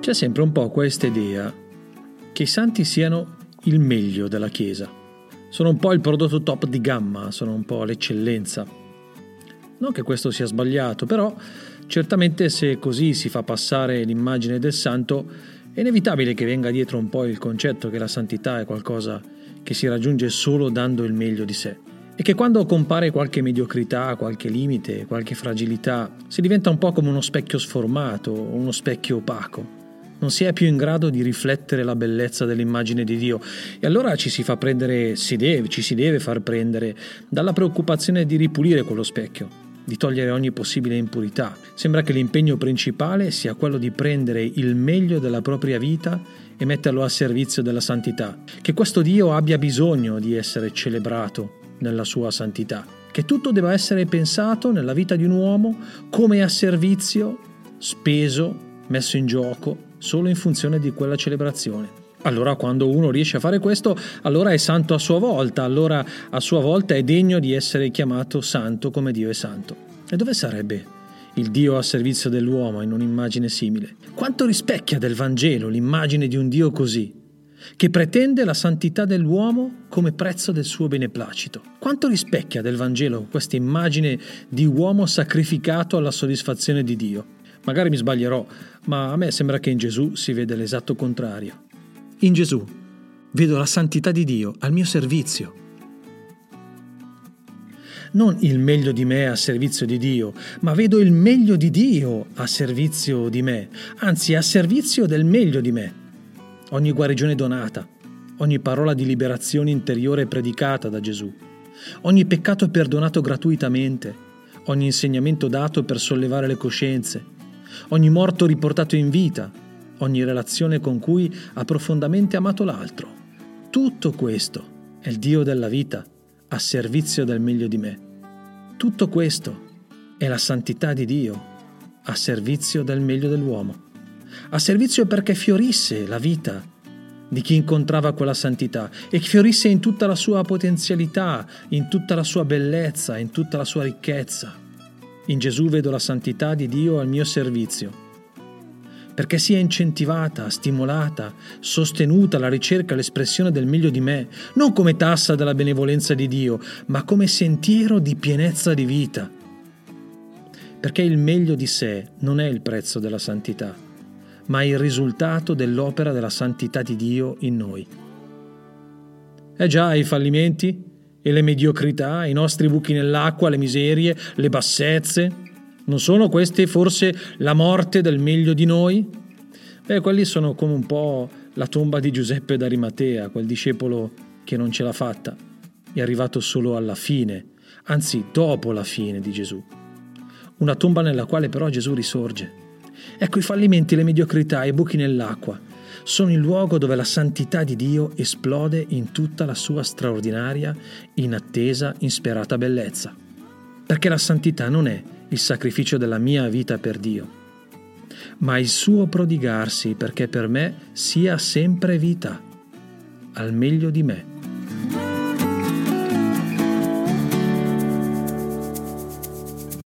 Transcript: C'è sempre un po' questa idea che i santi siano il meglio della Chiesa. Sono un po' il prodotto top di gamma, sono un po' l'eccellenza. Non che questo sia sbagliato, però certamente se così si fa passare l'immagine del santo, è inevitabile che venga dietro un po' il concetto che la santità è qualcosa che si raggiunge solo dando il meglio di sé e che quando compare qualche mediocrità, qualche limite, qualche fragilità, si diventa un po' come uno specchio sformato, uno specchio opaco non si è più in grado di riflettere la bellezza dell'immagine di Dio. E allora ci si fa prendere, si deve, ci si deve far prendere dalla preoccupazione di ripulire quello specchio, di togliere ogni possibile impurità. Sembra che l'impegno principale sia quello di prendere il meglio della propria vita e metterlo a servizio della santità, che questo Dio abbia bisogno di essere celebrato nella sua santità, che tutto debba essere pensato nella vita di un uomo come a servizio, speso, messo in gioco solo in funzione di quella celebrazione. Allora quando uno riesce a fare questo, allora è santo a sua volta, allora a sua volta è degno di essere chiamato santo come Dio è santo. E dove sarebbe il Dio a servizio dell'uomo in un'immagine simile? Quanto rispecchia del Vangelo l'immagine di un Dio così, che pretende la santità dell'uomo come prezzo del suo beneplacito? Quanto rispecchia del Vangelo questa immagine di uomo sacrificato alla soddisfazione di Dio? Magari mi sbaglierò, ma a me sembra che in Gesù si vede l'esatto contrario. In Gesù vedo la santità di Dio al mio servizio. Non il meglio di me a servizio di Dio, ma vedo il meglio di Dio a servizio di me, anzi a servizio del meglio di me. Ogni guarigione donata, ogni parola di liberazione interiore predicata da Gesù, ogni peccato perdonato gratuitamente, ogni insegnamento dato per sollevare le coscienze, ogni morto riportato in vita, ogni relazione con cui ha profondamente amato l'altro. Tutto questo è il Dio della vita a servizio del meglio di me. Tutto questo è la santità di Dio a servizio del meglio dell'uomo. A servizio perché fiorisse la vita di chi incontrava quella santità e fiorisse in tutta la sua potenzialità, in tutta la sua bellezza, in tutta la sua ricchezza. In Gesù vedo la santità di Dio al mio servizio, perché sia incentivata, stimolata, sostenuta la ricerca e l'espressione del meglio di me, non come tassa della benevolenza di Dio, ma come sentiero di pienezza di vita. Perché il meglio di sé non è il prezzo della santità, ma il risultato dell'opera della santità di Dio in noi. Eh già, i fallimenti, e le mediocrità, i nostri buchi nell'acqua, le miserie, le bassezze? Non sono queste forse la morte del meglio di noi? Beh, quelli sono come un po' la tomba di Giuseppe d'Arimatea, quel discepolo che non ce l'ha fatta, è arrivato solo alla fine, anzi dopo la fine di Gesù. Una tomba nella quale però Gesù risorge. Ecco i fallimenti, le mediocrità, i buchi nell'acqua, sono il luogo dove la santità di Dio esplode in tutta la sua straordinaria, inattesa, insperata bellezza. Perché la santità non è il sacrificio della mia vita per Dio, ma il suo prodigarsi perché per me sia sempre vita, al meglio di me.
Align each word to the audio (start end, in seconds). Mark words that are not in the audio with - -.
C'è 0.00 0.14
sempre 0.14 0.40
un 0.40 0.50
po' 0.50 0.70
questa 0.70 1.06
idea 1.06 1.52
che 2.32 2.42
i 2.42 2.46
santi 2.46 2.84
siano 2.84 3.36
il 3.64 3.78
meglio 3.78 4.28
della 4.28 4.48
Chiesa. 4.48 4.90
Sono 5.50 5.68
un 5.68 5.76
po' 5.76 5.92
il 5.92 6.00
prodotto 6.00 6.42
top 6.42 6.64
di 6.64 6.80
gamma, 6.80 7.30
sono 7.30 7.52
un 7.52 7.66
po' 7.66 7.84
l'eccellenza. 7.84 8.66
Non 9.76 9.92
che 9.92 10.00
questo 10.00 10.30
sia 10.30 10.46
sbagliato, 10.46 11.04
però 11.04 11.36
certamente 11.86 12.48
se 12.48 12.78
così 12.78 13.12
si 13.12 13.28
fa 13.28 13.42
passare 13.42 14.02
l'immagine 14.04 14.58
del 14.58 14.72
santo, 14.72 15.26
è 15.74 15.80
inevitabile 15.80 16.32
che 16.32 16.46
venga 16.46 16.70
dietro 16.70 16.96
un 16.96 17.10
po' 17.10 17.26
il 17.26 17.36
concetto 17.36 17.90
che 17.90 17.98
la 17.98 18.08
santità 18.08 18.58
è 18.58 18.64
qualcosa 18.64 19.20
che 19.62 19.74
si 19.74 19.86
raggiunge 19.86 20.30
solo 20.30 20.70
dando 20.70 21.04
il 21.04 21.12
meglio 21.12 21.44
di 21.44 21.52
sé 21.52 21.76
e 22.16 22.22
che 22.22 22.32
quando 22.32 22.64
compare 22.64 23.10
qualche 23.10 23.42
mediocrità, 23.42 24.16
qualche 24.16 24.48
limite, 24.48 25.04
qualche 25.04 25.34
fragilità, 25.34 26.10
si 26.26 26.40
diventa 26.40 26.70
un 26.70 26.78
po' 26.78 26.92
come 26.92 27.10
uno 27.10 27.20
specchio 27.20 27.58
sformato, 27.58 28.32
uno 28.32 28.72
specchio 28.72 29.16
opaco 29.16 29.79
non 30.20 30.30
si 30.30 30.44
è 30.44 30.52
più 30.52 30.66
in 30.66 30.76
grado 30.76 31.10
di 31.10 31.22
riflettere 31.22 31.82
la 31.82 31.96
bellezza 31.96 32.44
dell'immagine 32.44 33.04
di 33.04 33.16
Dio. 33.16 33.40
E 33.78 33.86
allora 33.86 34.14
ci 34.16 34.30
si 34.30 34.42
fa 34.42 34.56
prendere, 34.56 35.16
si 35.16 35.36
deve, 35.36 35.68
ci 35.68 35.82
si 35.82 35.94
deve 35.94 36.20
far 36.20 36.40
prendere 36.40 36.94
dalla 37.28 37.52
preoccupazione 37.52 38.24
di 38.24 38.36
ripulire 38.36 38.82
quello 38.82 39.02
specchio, 39.02 39.48
di 39.84 39.96
togliere 39.96 40.30
ogni 40.30 40.52
possibile 40.52 40.96
impurità. 40.96 41.56
Sembra 41.74 42.02
che 42.02 42.12
l'impegno 42.12 42.56
principale 42.56 43.30
sia 43.30 43.54
quello 43.54 43.78
di 43.78 43.90
prendere 43.90 44.42
il 44.42 44.74
meglio 44.74 45.18
della 45.18 45.42
propria 45.42 45.78
vita 45.78 46.20
e 46.56 46.64
metterlo 46.66 47.02
a 47.02 47.08
servizio 47.08 47.62
della 47.62 47.80
santità, 47.80 48.38
che 48.60 48.74
questo 48.74 49.00
Dio 49.00 49.34
abbia 49.34 49.56
bisogno 49.58 50.18
di 50.20 50.34
essere 50.34 50.72
celebrato 50.72 51.58
nella 51.78 52.04
sua 52.04 52.30
santità, 52.30 52.84
che 53.10 53.24
tutto 53.24 53.50
debba 53.50 53.72
essere 53.72 54.04
pensato 54.04 54.70
nella 54.70 54.92
vita 54.92 55.16
di 55.16 55.24
un 55.24 55.30
uomo 55.30 55.78
come 56.10 56.42
a 56.42 56.48
servizio, 56.48 57.38
speso, 57.78 58.68
messo 58.88 59.16
in 59.16 59.24
gioco 59.24 59.88
solo 60.00 60.28
in 60.28 60.34
funzione 60.34 60.80
di 60.80 60.90
quella 60.90 61.14
celebrazione. 61.14 62.08
Allora 62.22 62.54
quando 62.56 62.88
uno 62.88 63.10
riesce 63.10 63.36
a 63.36 63.40
fare 63.40 63.58
questo, 63.60 63.96
allora 64.22 64.50
è 64.50 64.56
santo 64.56 64.94
a 64.94 64.98
sua 64.98 65.18
volta, 65.18 65.62
allora 65.62 66.04
a 66.28 66.40
sua 66.40 66.60
volta 66.60 66.94
è 66.94 67.02
degno 67.02 67.38
di 67.38 67.52
essere 67.52 67.90
chiamato 67.90 68.40
santo 68.40 68.90
come 68.90 69.12
Dio 69.12 69.30
è 69.30 69.32
santo. 69.32 69.88
E 70.08 70.16
dove 70.16 70.34
sarebbe 70.34 70.98
il 71.34 71.50
Dio 71.50 71.78
a 71.78 71.82
servizio 71.82 72.28
dell'uomo 72.28 72.82
in 72.82 72.92
un'immagine 72.92 73.48
simile? 73.48 73.94
Quanto 74.12 74.44
rispecchia 74.44 74.98
del 74.98 75.14
Vangelo 75.14 75.68
l'immagine 75.68 76.28
di 76.28 76.36
un 76.36 76.48
Dio 76.48 76.70
così, 76.70 77.14
che 77.76 77.90
pretende 77.90 78.44
la 78.44 78.54
santità 78.54 79.04
dell'uomo 79.04 79.84
come 79.88 80.12
prezzo 80.12 80.52
del 80.52 80.64
suo 80.64 80.88
beneplacito? 80.88 81.62
Quanto 81.78 82.08
rispecchia 82.08 82.60
del 82.60 82.76
Vangelo 82.76 83.26
questa 83.30 83.56
immagine 83.56 84.18
di 84.48 84.66
uomo 84.66 85.06
sacrificato 85.06 85.96
alla 85.96 86.10
soddisfazione 86.10 86.82
di 86.82 86.96
Dio? 86.96 87.38
Magari 87.64 87.90
mi 87.90 87.96
sbaglierò, 87.96 88.46
ma 88.86 89.12
a 89.12 89.16
me 89.16 89.30
sembra 89.30 89.58
che 89.58 89.70
in 89.70 89.78
Gesù 89.78 90.14
si 90.14 90.32
vede 90.32 90.56
l'esatto 90.56 90.94
contrario. 90.94 91.68
In 92.20 92.32
Gesù 92.32 92.64
vedo 93.32 93.58
la 93.58 93.66
santità 93.66 94.10
di 94.10 94.24
Dio 94.24 94.54
al 94.60 94.72
mio 94.72 94.84
servizio. 94.84 95.54
Non 98.12 98.36
il 98.40 98.58
meglio 98.58 98.90
di 98.90 99.04
me 99.04 99.28
a 99.28 99.36
servizio 99.36 99.86
di 99.86 99.96
Dio, 99.96 100.32
ma 100.60 100.74
vedo 100.74 100.98
il 100.98 101.12
meglio 101.12 101.54
di 101.54 101.70
Dio 101.70 102.26
a 102.34 102.46
servizio 102.46 103.28
di 103.28 103.40
me, 103.40 103.68
anzi 103.98 104.34
a 104.34 104.42
servizio 104.42 105.06
del 105.06 105.24
meglio 105.24 105.60
di 105.60 105.70
me. 105.70 105.94
Ogni 106.70 106.90
guarigione 106.90 107.36
donata, 107.36 107.86
ogni 108.38 108.58
parola 108.58 108.94
di 108.94 109.04
liberazione 109.04 109.70
interiore 109.70 110.26
predicata 110.26 110.88
da 110.88 110.98
Gesù, 110.98 111.32
ogni 112.02 112.24
peccato 112.24 112.68
perdonato 112.68 113.20
gratuitamente, 113.20 114.12
ogni 114.64 114.86
insegnamento 114.86 115.46
dato 115.46 115.84
per 115.84 116.00
sollevare 116.00 116.48
le 116.48 116.56
coscienze, 116.56 117.38
ogni 117.88 118.10
morto 118.10 118.46
riportato 118.46 118.96
in 118.96 119.10
vita, 119.10 119.50
ogni 119.98 120.24
relazione 120.24 120.80
con 120.80 120.98
cui 120.98 121.32
ha 121.54 121.64
profondamente 121.64 122.36
amato 122.36 122.64
l'altro. 122.64 123.08
Tutto 123.70 124.12
questo 124.12 124.78
è 125.00 125.08
il 125.08 125.18
Dio 125.18 125.42
della 125.42 125.68
vita 125.68 126.04
a 126.48 126.58
servizio 126.58 127.24
del 127.24 127.40
meglio 127.40 127.68
di 127.68 127.78
me. 127.78 127.98
Tutto 128.76 129.08
questo 129.08 129.68
è 130.18 130.26
la 130.26 130.38
santità 130.38 130.92
di 130.92 131.04
Dio 131.04 131.48
a 132.04 132.14
servizio 132.14 132.82
del 132.82 133.00
meglio 133.00 133.28
dell'uomo. 133.28 133.88
A 134.50 134.58
servizio 134.58 135.06
perché 135.06 135.34
fiorisse 135.34 136.06
la 136.06 136.18
vita 136.18 136.62
di 137.28 137.40
chi 137.42 137.54
incontrava 137.54 138.12
quella 138.12 138.34
santità 138.34 138.90
e 139.08 139.20
fiorisse 139.20 139.68
in 139.68 139.78
tutta 139.78 140.06
la 140.06 140.16
sua 140.16 140.42
potenzialità, 140.42 141.46
in 141.68 141.88
tutta 141.88 142.14
la 142.14 142.24
sua 142.24 142.44
bellezza, 142.44 143.18
in 143.18 143.30
tutta 143.30 143.56
la 143.56 143.64
sua 143.64 143.84
ricchezza. 143.84 144.68
In 145.30 145.38
Gesù 145.38 145.68
vedo 145.68 145.92
la 145.92 146.00
santità 146.00 146.54
di 146.56 146.66
Dio 146.66 146.98
al 146.98 147.06
mio 147.06 147.22
servizio, 147.22 147.92
perché 149.14 149.38
sia 149.38 149.58
incentivata, 149.58 150.50
stimolata, 150.50 151.32
sostenuta 151.60 152.36
la 152.36 152.48
ricerca 152.48 152.94
e 152.94 152.96
l'espressione 152.96 153.52
del 153.52 153.64
meglio 153.64 153.90
di 153.90 154.00
me, 154.00 154.26
non 154.54 154.72
come 154.72 154.96
tassa 154.96 155.36
della 155.36 155.54
benevolenza 155.54 156.14
di 156.14 156.26
Dio, 156.26 156.58
ma 156.86 157.04
come 157.04 157.28
sentiero 157.28 158.00
di 158.00 158.16
pienezza 158.16 158.74
di 158.74 158.84
vita. 158.84 159.30
Perché 160.80 161.02
il 161.02 161.16
meglio 161.16 161.54
di 161.54 161.66
sé 161.66 162.08
non 162.20 162.40
è 162.40 162.46
il 162.46 162.60
prezzo 162.60 162.98
della 162.98 163.18
santità, 163.18 163.72
ma 164.46 164.64
il 164.64 164.78
risultato 164.78 165.54
dell'opera 165.54 166.10
della 166.10 166.30
santità 166.30 166.82
di 166.82 166.96
Dio 166.96 167.36
in 167.40 167.56
noi. 167.56 167.86
Eh 169.56 169.66
già, 169.68 169.94
i 169.94 170.02
fallimenti, 170.02 170.82
e 171.22 171.32
le 171.32 171.42
mediocrità, 171.42 172.24
i 172.24 172.32
nostri 172.32 172.68
buchi 172.68 172.92
nell'acqua, 172.92 173.48
le 173.48 173.56
miserie, 173.58 174.16
le 174.34 174.48
bassezze? 174.48 175.30
Non 175.84 175.98
sono 175.98 176.28
queste 176.28 176.66
forse 176.66 177.14
la 177.38 177.54
morte 177.54 178.00
del 178.00 178.18
meglio 178.18 178.52
di 178.54 178.64
noi? 178.64 179.08
Beh, 179.84 180.00
quelli 180.00 180.24
sono 180.24 180.54
come 180.54 180.72
un 180.72 180.86
po' 180.86 181.28
la 181.54 181.66
tomba 181.66 181.98
di 181.98 182.10
Giuseppe 182.10 182.56
d'Arimatea, 182.56 183.28
quel 183.28 183.46
discepolo 183.46 184.12
che 184.44 184.56
non 184.56 184.70
ce 184.70 184.82
l'ha 184.82 184.92
fatta, 184.92 185.36
è 185.92 186.00
arrivato 186.00 186.40
solo 186.40 186.76
alla 186.76 186.94
fine, 186.94 187.44
anzi 187.84 188.26
dopo 188.32 188.72
la 188.72 188.84
fine 188.84 189.20
di 189.20 189.32
Gesù. 189.32 189.62
Una 190.58 190.74
tomba 190.74 191.02
nella 191.02 191.24
quale 191.24 191.48
però 191.48 191.68
Gesù 191.68 191.94
risorge. 191.94 192.52
Ecco 193.18 193.38
i 193.38 193.42
fallimenti, 193.42 193.96
le 193.96 194.04
mediocrità, 194.04 194.64
i 194.64 194.72
buchi 194.72 194.96
nell'acqua, 194.96 195.58
sono 196.02 196.30
il 196.30 196.38
luogo 196.38 196.78
dove 196.78 196.94
la 196.94 197.04
santità 197.04 197.64
di 197.64 197.76
Dio 197.76 198.12
esplode 198.16 198.84
in 198.88 199.12
tutta 199.12 199.44
la 199.44 199.54
sua 199.54 199.82
straordinaria, 199.82 200.74
inattesa, 201.14 201.94
insperata 201.98 202.58
bellezza. 202.58 203.14
Perché 203.86 204.08
la 204.08 204.18
santità 204.18 204.68
non 204.68 204.86
è 204.86 205.02
il 205.28 205.38
sacrificio 205.38 205.96
della 205.96 206.18
mia 206.18 206.48
vita 206.48 206.78
per 206.78 206.98
Dio, 206.98 207.28
ma 208.38 208.58
il 208.58 208.68
suo 208.68 209.06
prodigarsi 209.06 209.94
perché 209.94 210.28
per 210.28 210.48
me 210.48 210.74
sia 210.92 211.38
sempre 211.38 211.98
vita, 211.98 212.40
al 213.34 213.52
meglio 213.52 213.90
di 213.90 214.02
me. 214.02 215.09